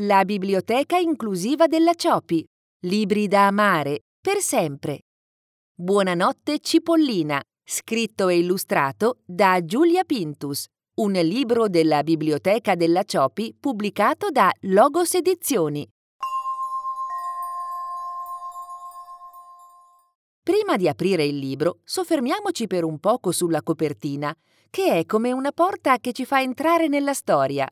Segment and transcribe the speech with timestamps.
[0.00, 2.44] La biblioteca inclusiva della Ciopi.
[2.80, 5.02] Libri da amare, per sempre.
[5.72, 10.64] Buonanotte Cipollina, scritto e illustrato da Giulia Pintus.
[10.94, 15.88] Un libro della biblioteca della Ciopi pubblicato da Logos Edizioni.
[20.42, 24.34] Prima di aprire il libro, soffermiamoci per un poco sulla copertina,
[24.70, 27.68] che è come una porta che ci fa entrare nella storia.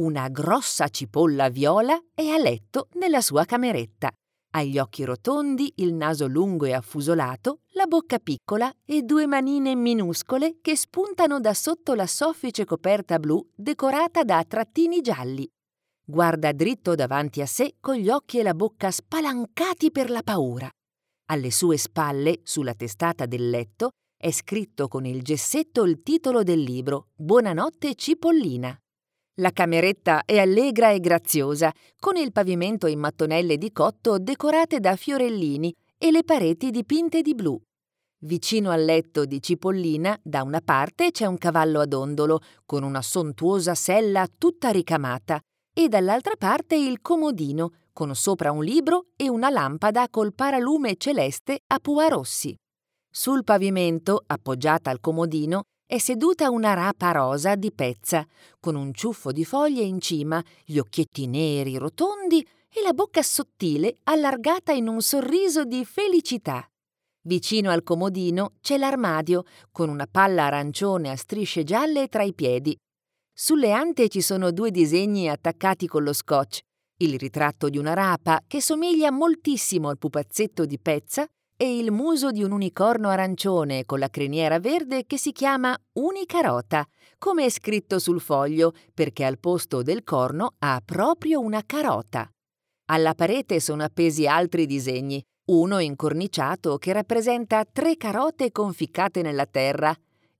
[0.00, 4.10] Una grossa cipolla viola è a letto nella sua cameretta.
[4.52, 9.74] Ha gli occhi rotondi, il naso lungo e affusolato, la bocca piccola e due manine
[9.74, 15.46] minuscole che spuntano da sotto la soffice coperta blu decorata da trattini gialli.
[16.02, 20.66] Guarda dritto davanti a sé con gli occhi e la bocca spalancati per la paura.
[21.26, 26.60] Alle sue spalle, sulla testata del letto, è scritto con il gessetto il titolo del
[26.60, 28.74] libro Buonanotte Cipollina.
[29.40, 34.96] La cameretta è allegra e graziosa, con il pavimento in mattonelle di cotto decorate da
[34.96, 37.58] fiorellini e le pareti dipinte di blu.
[38.18, 43.00] Vicino al letto di Cipollina, da una parte c'è un cavallo a dondolo, con una
[43.00, 45.40] sontuosa sella tutta ricamata,
[45.72, 51.60] e dall'altra parte il comodino, con sopra un libro e una lampada col paralume celeste
[51.68, 52.54] a pua rossi.
[53.10, 58.24] Sul pavimento, appoggiata al comodino, è seduta una rapa rosa di pezza,
[58.60, 63.98] con un ciuffo di foglie in cima, gli occhietti neri rotondi e la bocca sottile
[64.04, 66.64] allargata in un sorriso di felicità.
[67.22, 69.42] Vicino al comodino c'è l'armadio,
[69.72, 72.78] con una palla arancione a strisce gialle tra i piedi.
[73.34, 76.60] Sulle ante ci sono due disegni attaccati con lo scotch
[76.98, 81.26] il ritratto di una rapa che somiglia moltissimo al pupazzetto di Pezza
[81.62, 86.86] e il muso di un unicorno arancione con la criniera verde che si chiama Unicarota,
[87.18, 92.26] come è scritto sul foglio, perché al posto del corno ha proprio una carota.
[92.86, 99.94] Alla parete sono appesi altri disegni, uno incorniciato che rappresenta tre carote conficcate nella terra,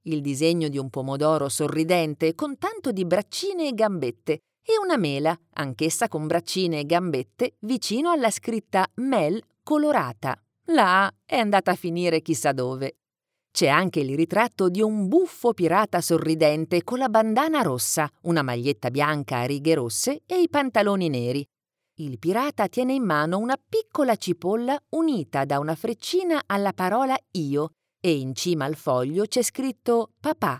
[0.05, 5.39] il disegno di un pomodoro sorridente con tanto di braccine e gambette e una mela,
[5.53, 10.35] anch'essa con braccine e gambette, vicino alla scritta Mel colorata.
[10.79, 12.99] A è andata a finire chissà dove.
[13.53, 18.91] C'è anche il ritratto di un buffo pirata sorridente con la bandana rossa, una maglietta
[18.91, 21.45] bianca a righe rosse e i pantaloni neri.
[21.99, 27.71] Il pirata tiene in mano una piccola cipolla unita da una freccina alla parola io
[28.01, 30.59] e in cima al foglio c'è scritto papà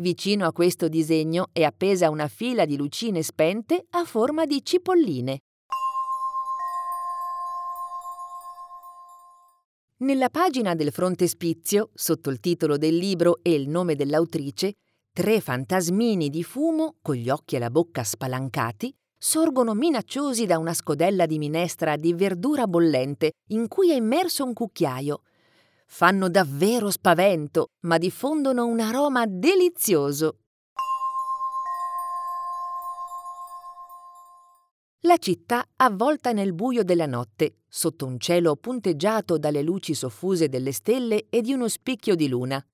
[0.00, 5.40] Vicino a questo disegno è appesa una fila di lucine spente a forma di cipolline.
[10.00, 14.72] Nella pagina del frontespizio, sotto il titolo del libro e il nome dell'autrice,
[15.12, 20.72] tre fantasmini di fumo, con gli occhi e la bocca spalancati, sorgono minacciosi da una
[20.72, 25.20] scodella di minestra di verdura bollente in cui è immerso un cucchiaio
[25.92, 30.36] Fanno davvero spavento, ma diffondono un aroma delizioso.
[35.04, 40.72] La città avvolta nel buio della notte, sotto un cielo punteggiato dalle luci soffuse delle
[40.72, 42.64] stelle e di uno spicchio di luna.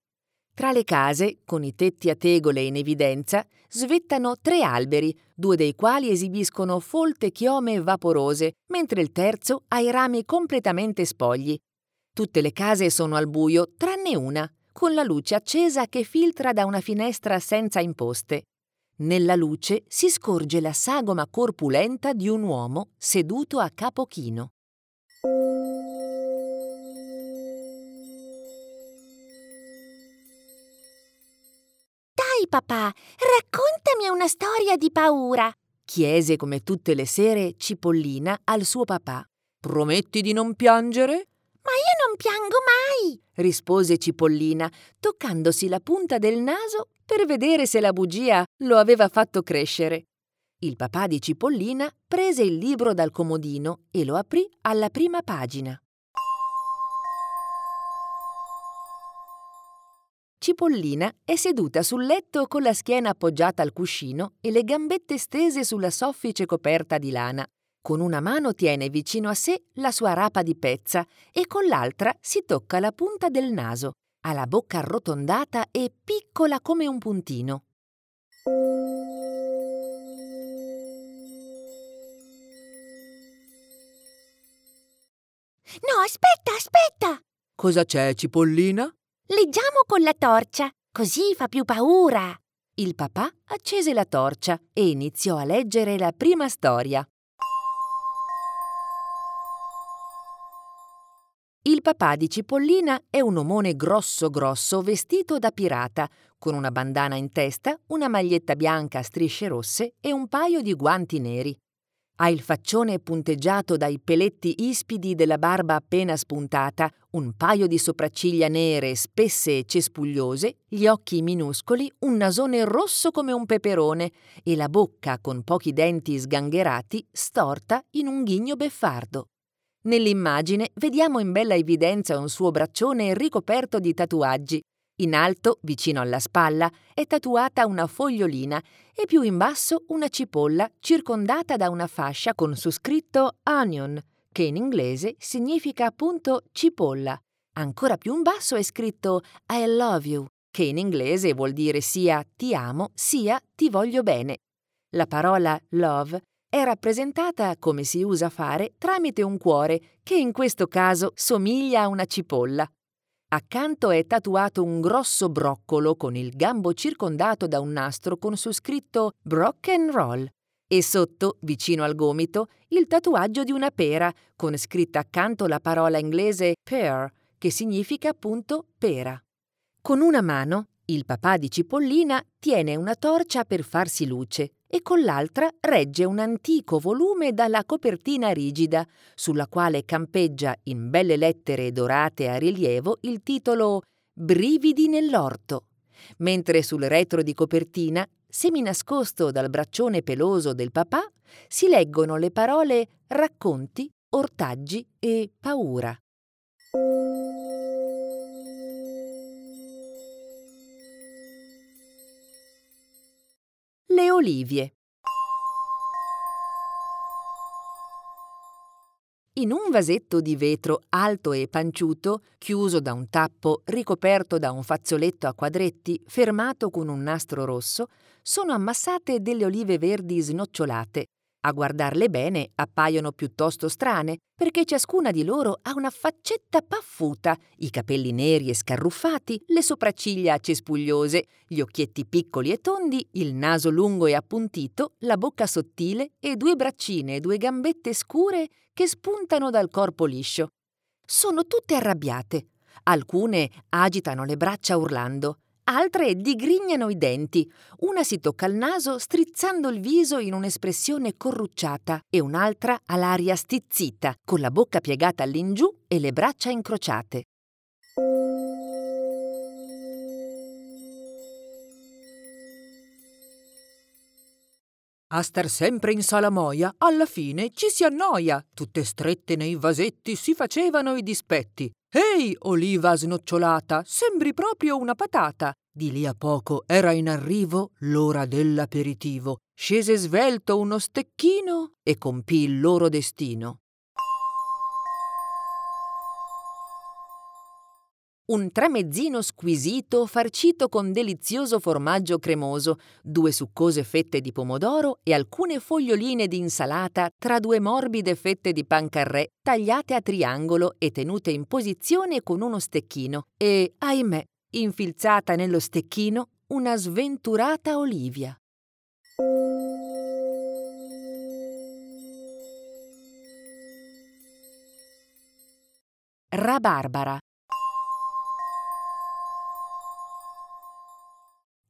[0.55, 5.75] Tra le case, con i tetti a tegole in evidenza, svettano tre alberi, due dei
[5.75, 11.57] quali esibiscono folte chiome vaporose, mentre il terzo ha i rami completamente spogli,
[12.17, 16.65] Tutte le case sono al buio, tranne una, con la luce accesa che filtra da
[16.65, 18.45] una finestra senza imposte.
[18.99, 24.53] Nella luce si scorge la sagoma corpulenta di un uomo seduto a capo chino.
[32.15, 35.53] Dai papà, raccontami una storia di paura,
[35.85, 39.23] chiese come tutte le sere Cipollina al suo papà.
[39.61, 41.29] Prometti di non piangere?
[41.67, 47.81] Ma io non piango mai, rispose Cipollina, toccandosi la punta del naso per vedere se
[47.81, 50.07] la bugia lo aveva fatto crescere.
[50.61, 55.77] Il papà di Cipollina prese il libro dal comodino e lo aprì alla prima pagina.
[60.39, 65.65] Cipollina è seduta sul letto con la schiena appoggiata al cuscino e le gambette stese
[65.65, 67.45] sulla soffice coperta di lana.
[67.87, 72.13] Con una mano tiene vicino a sé la sua rapa di pezza e con l'altra
[72.21, 73.93] si tocca la punta del naso.
[74.23, 77.63] Ha la bocca arrotondata e piccola come un puntino.
[85.79, 87.21] No, aspetta, aspetta!
[87.55, 88.93] Cosa c'è, Cipollina?
[89.27, 92.37] Leggiamo con la torcia, così fa più paura.
[92.79, 97.09] Il papà accese la torcia e iniziò a leggere la prima storia.
[101.87, 107.31] Papà di Cipollina è un omone grosso grosso vestito da pirata, con una bandana in
[107.31, 111.57] testa, una maglietta bianca a strisce rosse e un paio di guanti neri.
[112.17, 118.49] Ha il faccione punteggiato dai peletti ispidi della barba appena spuntata, un paio di sopracciglia
[118.49, 124.11] nere, spesse e cespugliose, gli occhi minuscoli, un nasone rosso come un peperone
[124.43, 129.29] e la bocca, con pochi denti sgangherati, storta in un ghigno beffardo.
[129.87, 134.61] Nell'immagine vediamo in bella evidenza un suo braccione ricoperto di tatuaggi,
[135.01, 138.61] in alto, vicino alla spalla, è tatuata una fogliolina
[138.95, 144.01] e più in basso una cipolla circondata da una fascia con su scritto onion,
[144.33, 147.17] che in inglese significa appunto cipolla.
[147.59, 149.21] Ancora più in basso è scritto
[149.53, 154.39] I love you, che in inglese vuol dire sia ti amo sia ti voglio bene.
[154.97, 160.67] La parola love è rappresentata, come si usa fare, tramite un cuore che in questo
[160.67, 162.67] caso somiglia a una cipolla.
[163.29, 168.53] Accanto è tatuato un grosso broccolo con il gambo circondato da un nastro con su
[168.53, 170.29] scritto Brock and Roll
[170.69, 175.99] e sotto, vicino al gomito, il tatuaggio di una pera con scritta accanto la parola
[175.99, 179.21] inglese pear, che significa appunto pera.
[179.81, 185.03] Con una mano, il papà di Cipollina tiene una torcia per farsi luce e con
[185.03, 192.29] l'altra regge un antico volume dalla copertina rigida, sulla quale campeggia in belle lettere dorate
[192.29, 195.67] a rilievo il titolo Brividi nell'orto,
[196.19, 201.11] mentre sul retro di copertina, seminascosto dal braccione peloso del papà,
[201.49, 205.97] si leggono le parole racconti, ortaggi e paura.
[214.17, 214.73] Olivie.
[219.39, 224.63] In un vasetto di vetro alto e panciuto, chiuso da un tappo, ricoperto da un
[224.63, 227.89] fazzoletto a quadretti, fermato con un nastro rosso,
[228.23, 231.05] sono ammassate delle olive verdi snocciolate,
[231.41, 237.71] a guardarle bene appaiono piuttosto strane, perché ciascuna di loro ha una faccetta paffuta, i
[237.71, 244.07] capelli neri e scarruffati, le sopracciglia cespugliose, gli occhietti piccoli e tondi, il naso lungo
[244.07, 249.71] e appuntito, la bocca sottile e due braccine e due gambette scure che spuntano dal
[249.71, 250.49] corpo liscio.
[251.05, 252.49] Sono tutte arrabbiate.
[252.85, 255.39] Alcune agitano le braccia urlando,
[255.69, 262.01] altre digrignano i denti, una si tocca il naso strizzando il viso in un'espressione corrucciata
[262.09, 267.25] e un'altra ha l'aria stizzita, con la bocca piegata all'ingiù e le braccia incrociate.
[275.09, 278.45] A star sempre in salamoia, alla fine ci si annoia.
[278.53, 281.71] Tutte strette nei vasetti si facevano i dispetti.
[281.89, 285.53] Ehi, oliva snocciolata, sembri proprio una patata.
[285.73, 289.37] Di lì a poco era in arrivo l'ora dell'aperitivo.
[289.55, 293.61] Scese svelto uno stecchino e compì il loro destino.
[298.27, 305.61] Un tramezzino squisito farcito con delizioso formaggio cremoso, due succose fette di pomodoro e alcune
[305.61, 311.45] foglioline di insalata tra due morbide fette di pancarré tagliate a triangolo e tenute in
[311.47, 314.25] posizione con uno stecchino e, ahimè,
[314.57, 318.37] infilzata nello stecchino una sventurata Olivia.
[326.29, 327.19] Rabarbara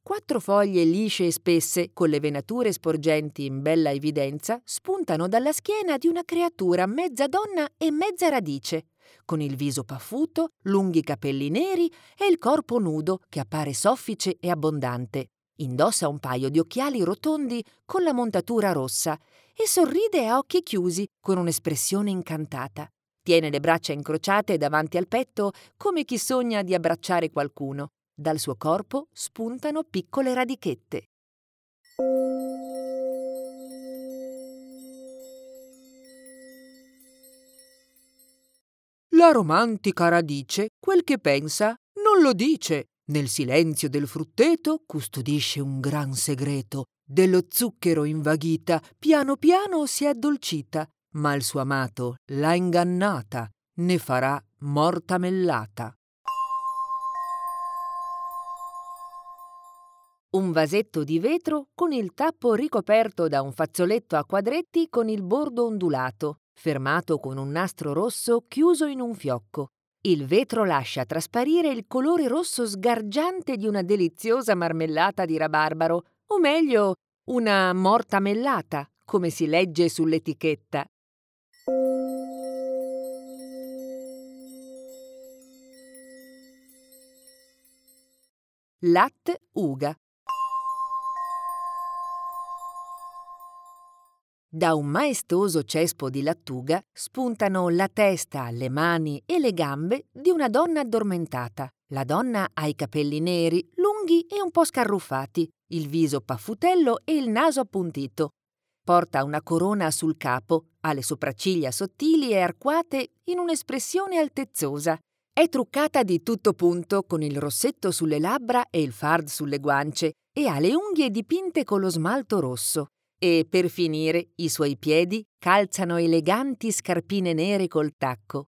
[0.07, 5.97] Quattro foglie lisce e spesse, con le venature sporgenti in bella evidenza, spuntano dalla schiena
[5.97, 8.85] di una creatura mezza donna e mezza radice,
[9.25, 14.49] con il viso paffuto, lunghi capelli neri e il corpo nudo che appare soffice e
[14.49, 15.31] abbondante.
[15.57, 19.19] Indossa un paio di occhiali rotondi con la montatura rossa
[19.53, 22.89] e sorride a occhi chiusi con un'espressione incantata.
[23.21, 27.89] Tiene le braccia incrociate davanti al petto come chi sogna di abbracciare qualcuno.
[28.19, 31.03] Dal suo corpo spuntano piccole radichette.
[39.09, 42.85] La romantica radice quel che pensa non lo dice.
[43.11, 46.85] Nel silenzio del frutteto custodisce un gran segreto.
[47.07, 53.97] Dello zucchero invaghita, piano piano si è addolcita, ma il suo amato l'ha ingannata, ne
[53.99, 55.96] farà morta mellata.
[60.37, 65.23] Un vasetto di vetro con il tappo ricoperto da un fazzoletto a quadretti con il
[65.23, 69.69] bordo ondulato, fermato con un nastro rosso chiuso in un fiocco.
[70.01, 76.39] Il vetro lascia trasparire il colore rosso sgargiante di una deliziosa marmellata di rabarbaro, o
[76.39, 76.93] meglio,
[77.31, 80.85] una mortamellata, come si legge sull'etichetta.
[88.81, 89.97] Latte Uga
[94.57, 100.31] Da un maestoso cespo di lattuga spuntano la testa, le mani e le gambe di
[100.31, 101.69] una donna addormentata.
[101.89, 107.13] La donna ha i capelli neri, lunghi e un po' scarruffati, il viso paffutello e
[107.13, 108.31] il naso appuntito.
[108.83, 114.97] Porta una corona sul capo, ha le sopracciglia sottili e arcuate in un'espressione altezzosa.
[115.31, 120.13] È truccata di tutto punto con il rossetto sulle labbra e il fard sulle guance
[120.35, 122.87] e ha le unghie dipinte con lo smalto rosso.
[123.19, 128.49] E per finire i suoi piedi calzano eleganti scarpine nere col tacco.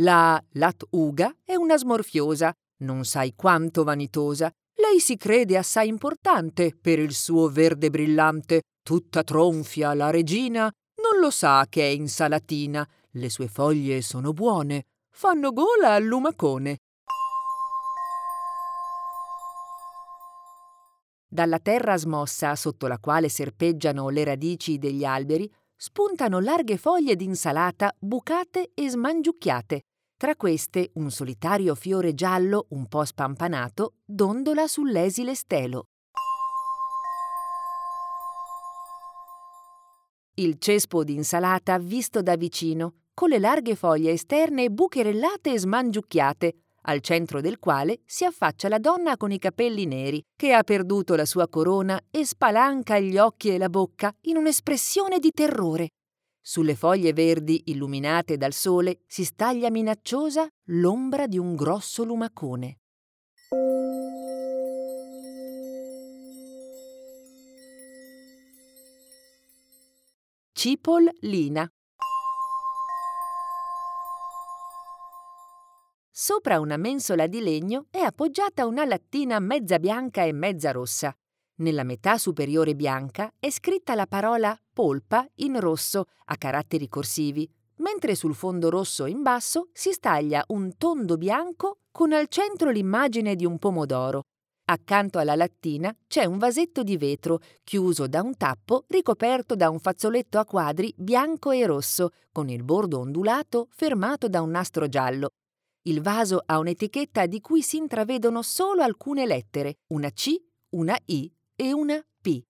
[0.00, 4.50] La Lat-Uga è una smorfiosa, non sai quanto vanitosa.
[4.74, 11.20] Lei si crede assai importante per il suo verde brillante, tutta tronfia la regina, non
[11.20, 16.78] lo sa che è insalatina, le sue foglie sono buone, fanno gola al lumacone.
[21.30, 27.94] Dalla terra smossa, sotto la quale serpeggiano le radici degli alberi, spuntano larghe foglie d'insalata
[27.98, 29.82] bucate e smangiucchiate.
[30.16, 35.84] Tra queste un solitario fiore giallo un po' spampanato dondola sull'esile stelo.
[40.36, 47.00] Il cespo d'insalata visto da vicino, con le larghe foglie esterne bucherellate e smangiucchiate, al
[47.00, 51.24] centro del quale si affaccia la donna con i capelli neri, che ha perduto la
[51.24, 55.88] sua corona e spalanca gli occhi e la bocca in un'espressione di terrore.
[56.40, 62.78] Sulle foglie verdi illuminate dal sole si staglia minacciosa l'ombra di un grosso lumacone.
[70.52, 71.70] Cipol Lina
[76.20, 81.16] Sopra una mensola di legno è appoggiata una lattina mezza bianca e mezza rossa.
[81.58, 88.16] Nella metà superiore bianca è scritta la parola polpa in rosso a caratteri corsivi, mentre
[88.16, 93.46] sul fondo rosso in basso si staglia un tondo bianco con al centro l'immagine di
[93.46, 94.22] un pomodoro.
[94.64, 99.78] Accanto alla lattina c'è un vasetto di vetro chiuso da un tappo ricoperto da un
[99.78, 105.28] fazzoletto a quadri bianco e rosso, con il bordo ondulato fermato da un nastro giallo.
[105.88, 110.34] Il vaso ha un'etichetta di cui si intravedono solo alcune lettere, una C,
[110.74, 112.42] una I e una P.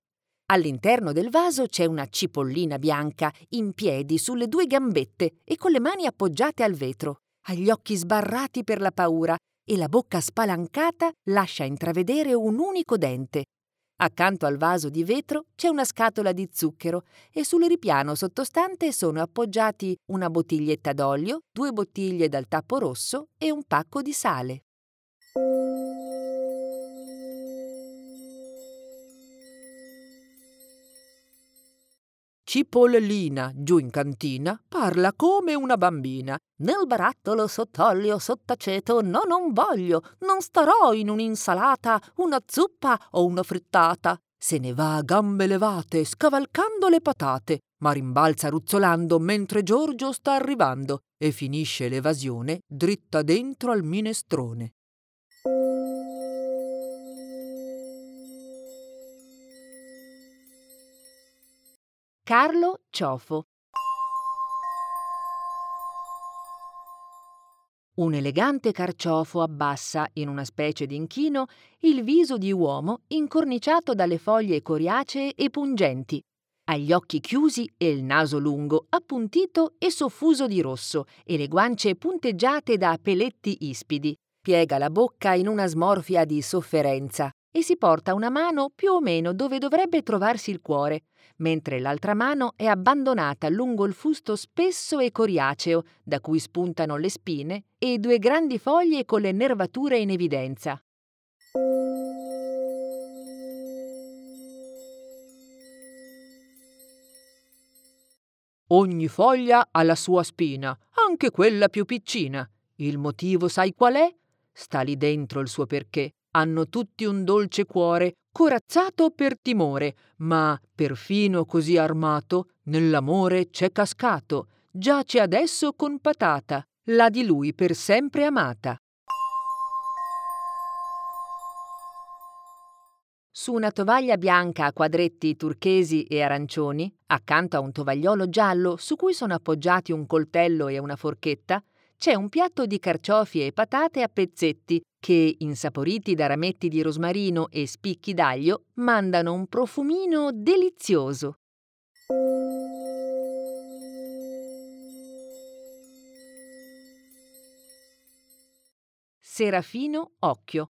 [0.46, 5.78] All'interno del vaso c'è una cipollina bianca in piedi sulle due gambette e con le
[5.78, 7.18] mani appoggiate al vetro.
[7.46, 12.96] Ha gli occhi sbarrati per la paura e la bocca spalancata lascia intravedere un unico
[12.96, 13.44] dente.
[14.00, 17.02] Accanto al vaso di vetro c'è una scatola di zucchero
[17.32, 23.50] e sul ripiano sottostante sono appoggiati una bottiglietta d'olio, due bottiglie dal tappo rosso e
[23.50, 24.67] un pacco di sale.
[32.48, 36.34] Cipollina, giù in cantina, parla come una bambina.
[36.62, 43.42] Nel barattolo sott'olio, sott'aceto, no, non voglio, non starò in un'insalata, una zuppa o una
[43.42, 44.18] frittata.
[44.34, 50.32] Se ne va a gambe levate, scavalcando le patate, ma rimbalza ruzzolando mentre Giorgio sta
[50.32, 54.72] arrivando e finisce l'evasione dritta dentro al minestrone.
[62.28, 63.44] Carlo Ciofo
[67.94, 71.46] Un elegante carciofo abbassa, in una specie di inchino,
[71.84, 76.22] il viso di uomo incorniciato dalle foglie coriacee e pungenti.
[76.64, 81.48] Ha gli occhi chiusi e il naso lungo, appuntito e soffuso di rosso, e le
[81.48, 84.14] guance punteggiate da peletti ispidi.
[84.38, 89.00] Piega la bocca in una smorfia di sofferenza e si porta una mano più o
[89.00, 91.04] meno dove dovrebbe trovarsi il cuore,
[91.36, 97.10] mentre l'altra mano è abbandonata lungo il fusto spesso e coriaceo, da cui spuntano le
[97.10, 100.80] spine, e due grandi foglie con le nervature in evidenza.
[108.70, 110.78] Ogni foglia ha la sua spina,
[111.08, 112.46] anche quella più piccina.
[112.76, 114.14] Il motivo sai qual è?
[114.52, 120.58] Sta lì dentro il suo perché hanno tutti un dolce cuore, corazzato per timore, ma,
[120.72, 128.24] perfino così armato, nell'amore c'è cascato, giace adesso con patata, la di lui per sempre
[128.24, 128.76] amata.
[133.30, 138.94] Su una tovaglia bianca a quadretti turchesi e arancioni, accanto a un tovagliolo giallo su
[138.94, 141.62] cui sono appoggiati un coltello e una forchetta,
[141.98, 147.50] c'è un piatto di carciofi e patate a pezzetti che, insaporiti da rametti di rosmarino
[147.50, 151.34] e spicchi d'aglio, mandano un profumino delizioso.
[159.20, 160.70] Serafino Occhio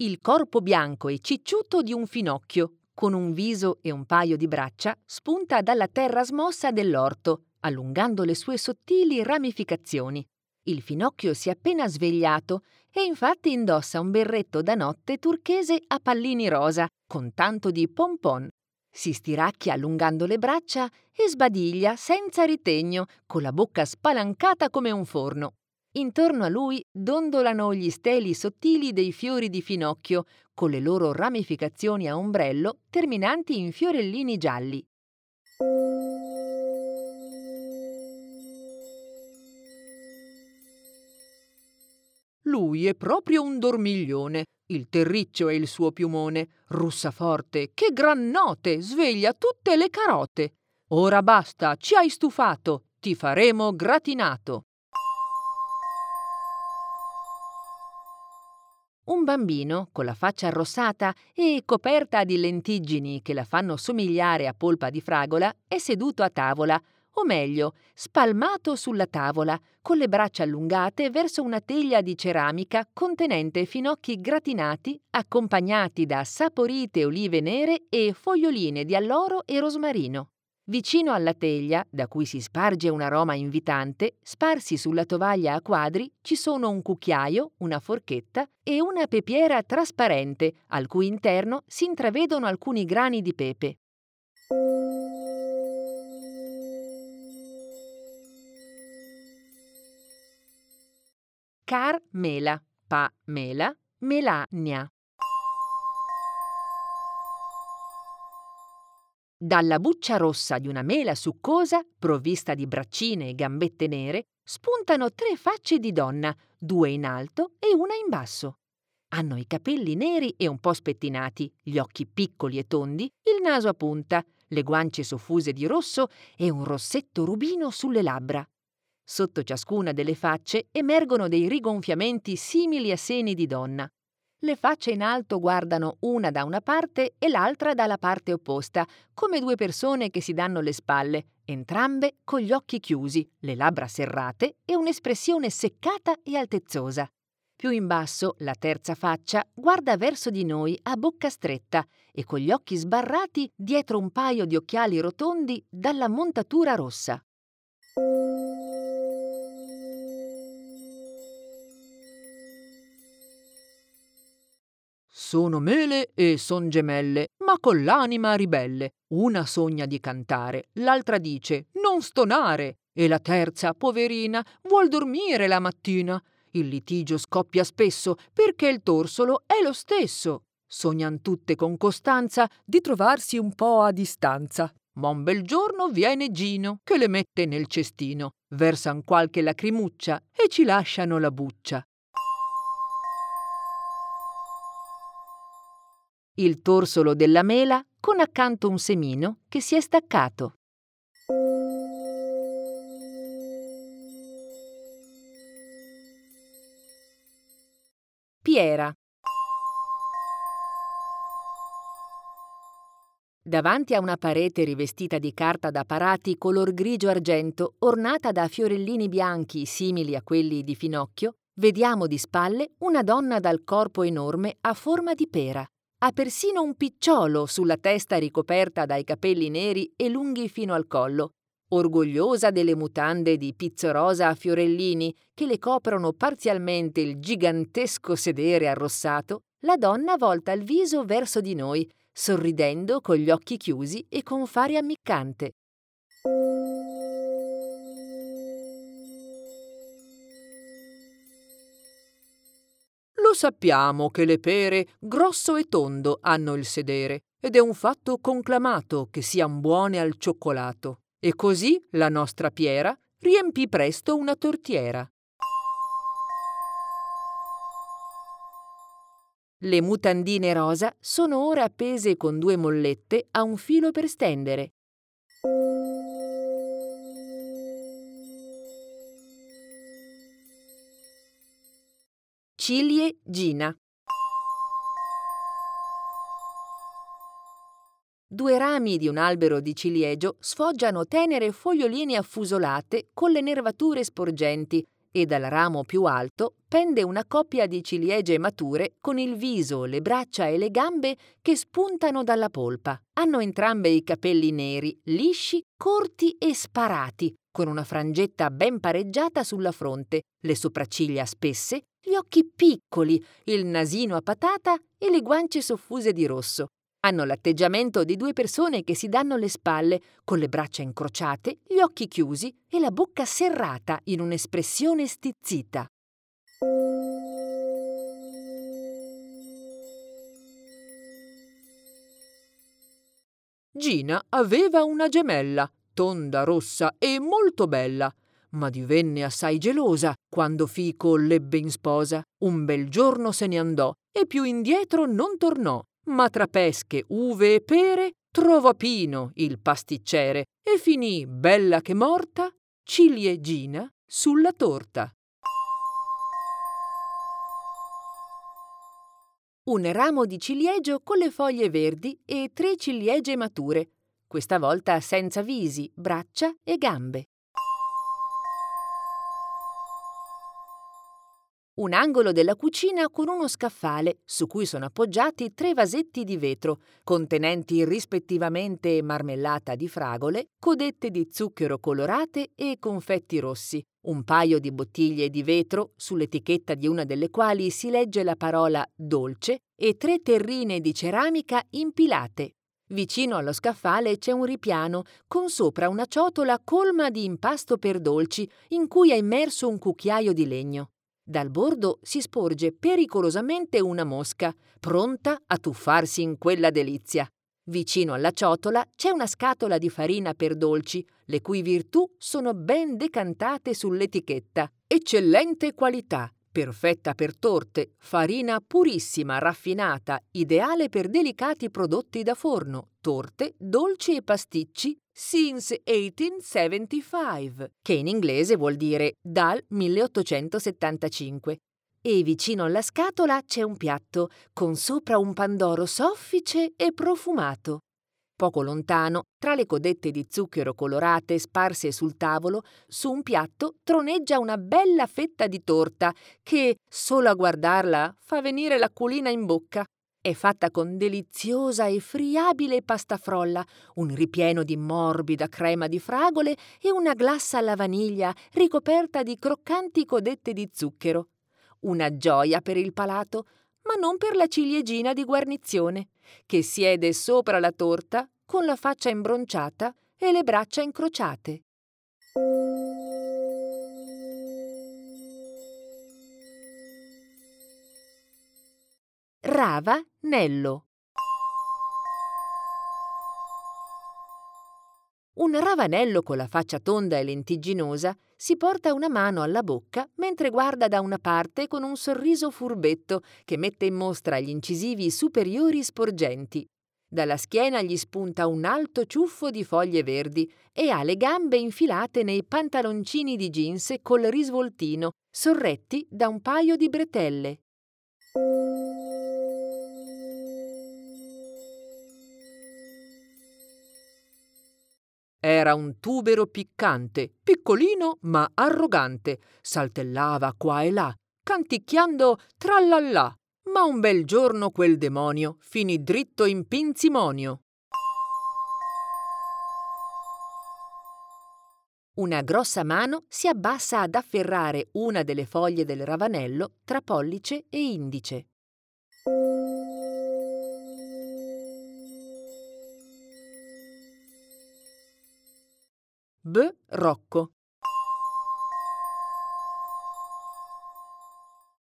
[0.00, 4.48] il corpo bianco e cicciuto di un finocchio, con un viso e un paio di
[4.48, 10.26] braccia, spunta dalla terra smossa dell'orto, allungando le sue sottili ramificazioni.
[10.64, 16.00] Il finocchio si è appena svegliato e infatti indossa un berretto da notte turchese a
[16.02, 18.48] pallini rosa, con tanto di pompon.
[18.90, 25.04] Si stiracchia allungando le braccia e sbadiglia senza ritegno, con la bocca spalancata come un
[25.04, 25.52] forno.
[25.92, 30.24] Intorno a lui dondolano gli steli sottili dei fiori di finocchio,
[30.58, 34.84] con le loro ramificazioni a ombrello terminanti in fiorellini gialli.
[42.42, 44.46] Lui è proprio un dormiglione.
[44.70, 46.48] Il terriccio è il suo piumone.
[46.70, 50.54] Russa forte, che gran note, sveglia tutte le carote.
[50.88, 54.64] Ora basta, ci hai stufato, ti faremo gratinato.
[59.08, 64.52] Un bambino, con la faccia arrossata e coperta di lentiggini che la fanno somigliare a
[64.52, 66.78] polpa di fragola, è seduto a tavola,
[67.12, 73.64] o meglio, spalmato sulla tavola, con le braccia allungate verso una teglia di ceramica contenente
[73.64, 80.32] finocchi gratinati, accompagnati da saporite olive nere e foglioline di alloro e rosmarino.
[80.68, 86.12] Vicino alla teglia, da cui si sparge un aroma invitante, sparsi sulla tovaglia a quadri
[86.20, 92.44] ci sono un cucchiaio, una forchetta e una pepiera trasparente, al cui interno si intravedono
[92.44, 93.78] alcuni grani di pepe.
[101.64, 104.86] Car mela, pa mela, melania.
[109.40, 115.36] Dalla buccia rossa di una mela succosa, provvista di braccine e gambette nere, spuntano tre
[115.36, 118.56] facce di donna, due in alto e una in basso.
[119.10, 123.68] Hanno i capelli neri e un po' spettinati, gli occhi piccoli e tondi, il naso
[123.68, 128.44] a punta, le guance soffuse di rosso e un rossetto rubino sulle labbra.
[129.04, 133.88] Sotto ciascuna delle facce emergono dei rigonfiamenti simili a seni di donna.
[134.42, 139.40] Le facce in alto guardano una da una parte e l'altra dalla parte opposta, come
[139.40, 144.58] due persone che si danno le spalle, entrambe con gli occhi chiusi, le labbra serrate
[144.64, 147.10] e un'espressione seccata e altezzosa.
[147.56, 152.38] Più in basso, la terza faccia guarda verso di noi a bocca stretta e con
[152.38, 157.20] gli occhi sbarrati dietro un paio di occhiali rotondi dalla montatura rossa.
[165.30, 168.92] Sono mele e son gemelle, ma con l'anima ribelle.
[169.08, 175.60] Una sogna di cantare, l'altra dice non stonare, e la terza, poverina, vuol dormire la
[175.60, 176.18] mattina.
[176.52, 180.44] Il litigio scoppia spesso perché il torsolo è lo stesso.
[180.66, 184.72] Sognan tutte con costanza di trovarsi un po' a distanza.
[184.94, 190.48] Ma un bel giorno viene Gino, che le mette nel cestino, versan qualche lacrimuccia e
[190.48, 191.86] ci lasciano la buccia.
[196.40, 200.54] Il torsolo della mela con accanto un semino che si è staccato.
[208.40, 208.92] Piera
[213.42, 219.08] Davanti a una parete rivestita di carta da parati color grigio argento, ornata da fiorellini
[219.08, 224.74] bianchi simili a quelli di finocchio, vediamo di spalle una donna dal corpo enorme a
[224.74, 225.68] forma di pera.
[226.00, 231.32] Ha persino un picciolo sulla testa ricoperta dai capelli neri e lunghi fino al collo,
[231.70, 238.68] orgogliosa delle mutande di pizzo rosa a fiorellini che le coprono parzialmente il gigantesco sedere
[238.68, 244.22] arrossato, la donna volta il viso verso di noi, sorridendo con gli occhi chiusi e
[244.22, 245.54] con fare ammiccante.
[253.38, 259.06] Sappiamo che le pere grosso e tondo hanno il sedere, ed è un fatto conclamato
[259.12, 261.02] che sian buone al cioccolato.
[261.20, 265.08] E così la nostra Piera riempì presto una tortiera.
[269.60, 274.72] Le mutandine rosa sono ora appese con due mollette a un filo per stendere.
[282.68, 283.74] Cilie Gina
[288.26, 294.86] Due rami di un albero di ciliegio sfoggiano tenere foglioline affusolate con le nervature sporgenti
[295.10, 300.02] e dal ramo più alto pende una coppia di ciliegie mature con il viso, le
[300.02, 303.00] braccia e le gambe che spuntano dalla polpa.
[303.14, 309.72] Hanno entrambe i capelli neri, lisci, corti e sparati, con una frangetta ben pareggiata sulla
[309.72, 316.12] fronte, le sopracciglia spesse, gli occhi piccoli, il nasino a patata e le guance soffuse
[316.12, 316.68] di rosso.
[317.00, 321.78] Hanno l'atteggiamento di due persone che si danno le spalle, con le braccia incrociate, gli
[321.78, 325.86] occhi chiusi e la bocca serrata in un'espressione stizzita.
[333.70, 338.12] Gina aveva una gemella, tonda, rossa e molto bella,
[338.50, 342.22] ma divenne assai gelosa quando Fico l'ebbe in sposa.
[342.44, 347.54] Un bel giorno se ne andò e più indietro non tornò ma tra pesche, uve
[347.54, 352.50] e pere trovò Pino, il pasticcere, e finì, bella che morta,
[352.82, 355.12] ciliegina sulla torta.
[359.64, 363.90] Un ramo di ciliegio con le foglie verdi e tre ciliegie mature,
[364.26, 367.28] questa volta senza visi, braccia e gambe.
[371.78, 376.80] Un angolo della cucina con uno scaffale su cui sono appoggiati tre vasetti di vetro
[377.04, 384.72] contenenti rispettivamente marmellata di fragole, codette di zucchero colorate e confetti rossi, un paio di
[384.72, 390.20] bottiglie di vetro sull'etichetta di una delle quali si legge la parola dolce e tre
[390.20, 392.54] terrine di ceramica impilate.
[392.90, 398.50] Vicino allo scaffale c'è un ripiano con sopra una ciotola colma di impasto per dolci
[398.68, 400.90] in cui è immerso un cucchiaio di legno.
[401.30, 407.28] Dal bordo si sporge pericolosamente una mosca, pronta a tuffarsi in quella delizia.
[407.64, 412.96] Vicino alla ciotola c'è una scatola di farina per dolci, le cui virtù sono ben
[412.96, 414.72] decantate sull'etichetta.
[414.86, 423.52] Eccellente qualità, perfetta per torte, farina purissima, raffinata, ideale per delicati prodotti da forno, torte,
[423.58, 431.58] dolci e pasticci since 1875, che in inglese vuol dire dal 1875.
[432.00, 437.80] E vicino alla scatola c'è un piatto con sopra un pandoro soffice e profumato.
[438.36, 444.38] Poco lontano, tra le codette di zucchero colorate sparse sul tavolo, su un piatto troneggia
[444.38, 449.84] una bella fetta di torta che, solo a guardarla, fa venire l'acquolina in bocca.
[450.28, 453.64] È fatta con deliziosa e friabile pasta frolla,
[453.94, 460.04] un ripieno di morbida crema di fragole e una glassa alla vaniglia ricoperta di croccanti
[460.04, 461.28] codette di zucchero.
[461.80, 463.46] Una gioia per il palato,
[463.84, 466.08] ma non per la ciliegina di guarnizione,
[466.44, 471.62] che siede sopra la torta con la faccia imbronciata e le braccia incrociate.
[479.60, 480.84] Rava Nello.
[485.38, 490.50] Un ravanello con la faccia tonda e lentigginosa si porta una mano alla bocca mentre
[490.50, 495.82] guarda da una parte con un sorriso furbetto che mette in mostra gli incisivi superiori
[495.82, 496.64] sporgenti.
[497.08, 502.22] Dalla schiena gli spunta un alto ciuffo di foglie verdi e ha le gambe infilate
[502.22, 507.58] nei pantaloncini di jeans col risvoltino, sorretti da un paio di bretelle.
[515.40, 523.32] Era un tubero piccante, piccolino ma arrogante, saltellava qua e là, canticchiando trallallà.
[523.72, 527.60] Ma un bel giorno quel demonio finì dritto in pinzimonio.
[532.14, 537.80] Una grossa mano si abbassa ad afferrare una delle foglie del ravanello tra pollice e
[537.80, 538.48] indice.
[546.48, 546.66] B.
[546.92, 547.50] Rocco.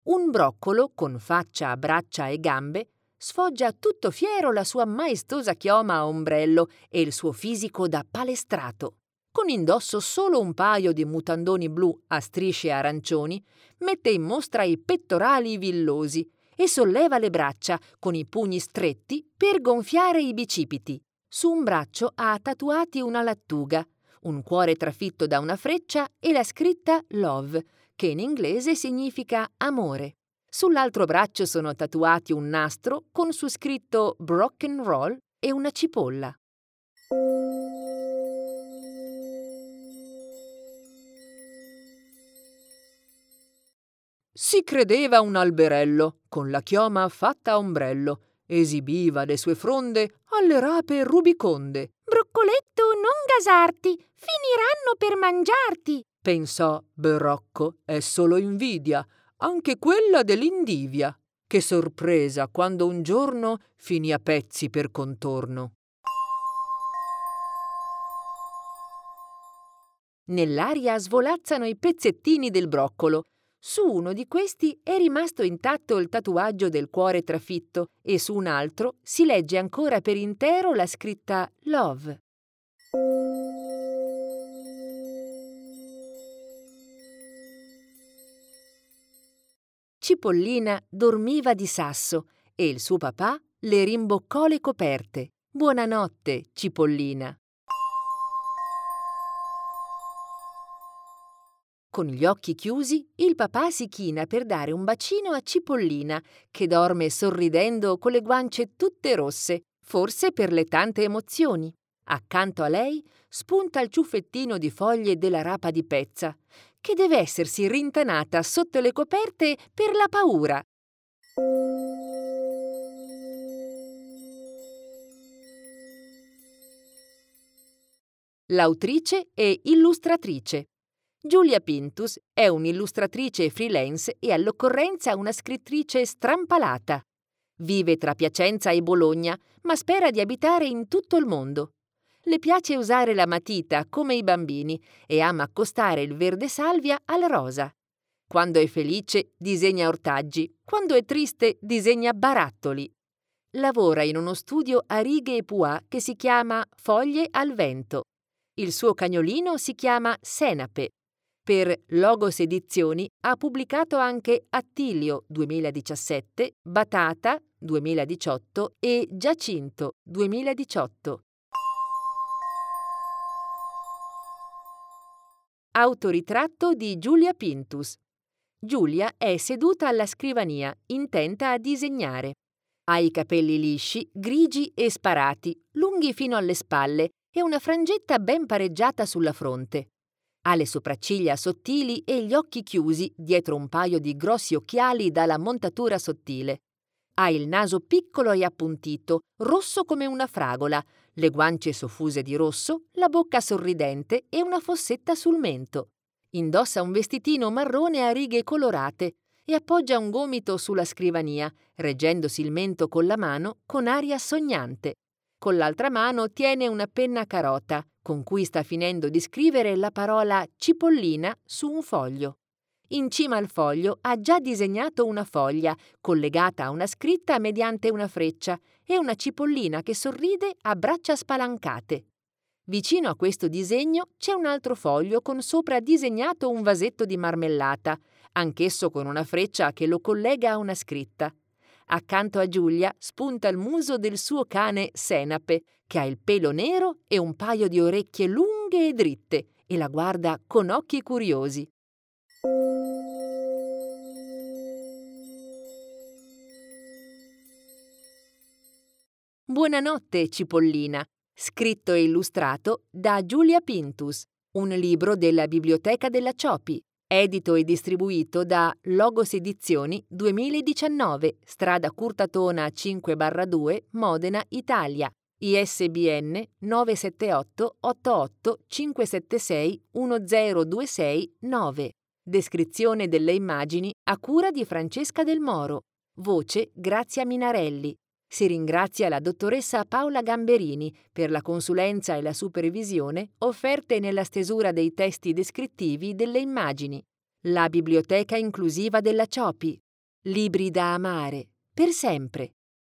[0.04, 6.06] Un broccolo, con faccia, braccia e gambe, sfoggia tutto fiero la sua maestosa chioma a
[6.06, 8.94] ombrello e il suo fisico da palestrato.
[9.30, 13.44] Con indosso solo un paio di mutandoni blu a strisce arancioni,
[13.80, 19.60] mette in mostra i pettorali villosi e solleva le braccia con i pugni stretti per
[19.60, 20.98] gonfiare i bicipiti.
[21.28, 23.86] Su un braccio ha tatuati una lattuga,
[24.22, 30.16] un cuore trafitto da una freccia e la scritta Love, che in inglese significa amore.
[30.48, 36.34] Sull'altro braccio sono tatuati un nastro con su scritto Broken Roll e una cipolla.
[44.32, 50.58] Si credeva un alberello, con la chioma fatta a ombrello, esibiva le sue fronde alle
[50.58, 51.90] rape rubiconde.
[52.02, 59.06] Broccoletto, non gasarti, finiranno per mangiarti, pensò Berrocco, è solo invidia,
[59.38, 61.16] anche quella dell'Indivia.
[61.46, 65.72] Che sorpresa quando un giorno finì a pezzi per contorno.
[70.26, 73.22] Nell'aria svolazzano i pezzettini del broccolo
[73.58, 78.46] su uno di questi è rimasto intatto il tatuaggio del cuore trafitto e su un
[78.46, 82.22] altro si legge ancora per intero la scritta Love.
[89.98, 95.32] Cipollina dormiva di sasso e il suo papà le rimboccò le coperte.
[95.50, 97.36] Buonanotte, Cipollina.
[101.90, 106.66] Con gli occhi chiusi, il papà si china per dare un bacino a Cipollina, che
[106.66, 111.72] dorme sorridendo con le guance tutte rosse, forse per le tante emozioni.
[112.10, 116.36] Accanto a lei spunta il ciuffettino di foglie della rapa di pezza,
[116.78, 120.62] che deve essersi rintanata sotto le coperte per la paura.
[128.50, 130.68] L'autrice e illustratrice
[131.20, 137.02] Giulia Pintus è un'illustratrice freelance e all'occorrenza una scrittrice strampalata.
[137.56, 141.72] Vive tra Piacenza e Bologna, ma spera di abitare in tutto il mondo.
[142.22, 147.22] Le piace usare la matita come i bambini e ama accostare il verde salvia al
[147.22, 147.68] rosa.
[148.24, 152.88] Quando è felice disegna ortaggi, quando è triste disegna barattoli.
[153.56, 158.04] Lavora in uno studio a righe e pois che si chiama Foglie al vento.
[158.54, 160.90] Il suo cagnolino si chiama Senape
[161.48, 171.22] per Logos Edizioni ha pubblicato anche Attilio 2017, Batata 2018 e Giacinto 2018.
[175.70, 177.94] Autoritratto di Giulia Pintus.
[178.58, 182.34] Giulia è seduta alla scrivania, intenta a disegnare.
[182.90, 188.44] Ha i capelli lisci, grigi e sparati, lunghi fino alle spalle e una frangetta ben
[188.44, 189.92] pareggiata sulla fronte.
[190.48, 195.36] Ha le sopracciglia sottili e gli occhi chiusi dietro un paio di grossi occhiali dalla
[195.36, 196.62] montatura sottile.
[197.20, 200.82] Ha il naso piccolo e appuntito, rosso come una fragola,
[201.12, 205.90] le guance soffuse di rosso, la bocca sorridente e una fossetta sul mento.
[206.30, 212.52] Indossa un vestitino marrone a righe colorate e appoggia un gomito sulla scrivania, reggendosi il
[212.52, 214.94] mento con la mano con aria sognante.
[215.38, 220.42] Con l'altra mano tiene una penna carota, con cui sta finendo di scrivere la parola
[220.56, 222.38] cipollina su un foglio.
[222.92, 228.08] In cima al foglio ha già disegnato una foglia, collegata a una scritta mediante una
[228.08, 232.06] freccia, e una cipollina che sorride a braccia spalancate.
[232.64, 237.98] Vicino a questo disegno c'è un altro foglio con sopra disegnato un vasetto di marmellata,
[238.32, 241.30] anch'esso con una freccia che lo collega a una scritta.
[241.88, 246.98] Accanto a Giulia spunta il muso del suo cane Senape, che ha il pelo nero
[247.08, 251.66] e un paio di orecchie lunghe e dritte, e la guarda con occhi curiosi.
[259.44, 261.02] Buonanotte, Cipollina,
[261.34, 264.24] scritto e illustrato da Giulia Pintus,
[264.56, 272.66] un libro della Biblioteca della Ciopi, edito e distribuito da Logos Edizioni 2019, strada Curtatona
[272.66, 275.10] 5-2, Modena, Italia.
[275.40, 281.92] ISBN 978 88 576 1026 9.
[282.20, 285.82] Descrizione delle immagini a cura di Francesca Del Moro.
[286.16, 287.94] Voce Grazia Minarelli.
[288.26, 294.72] Si ringrazia la dottoressa Paola Gamberini per la consulenza e la supervisione offerte nella stesura
[294.72, 297.00] dei testi descrittivi delle immagini.
[297.42, 299.80] La biblioteca inclusiva della Ciopi
[300.22, 302.54] Libri da amare, per sempre.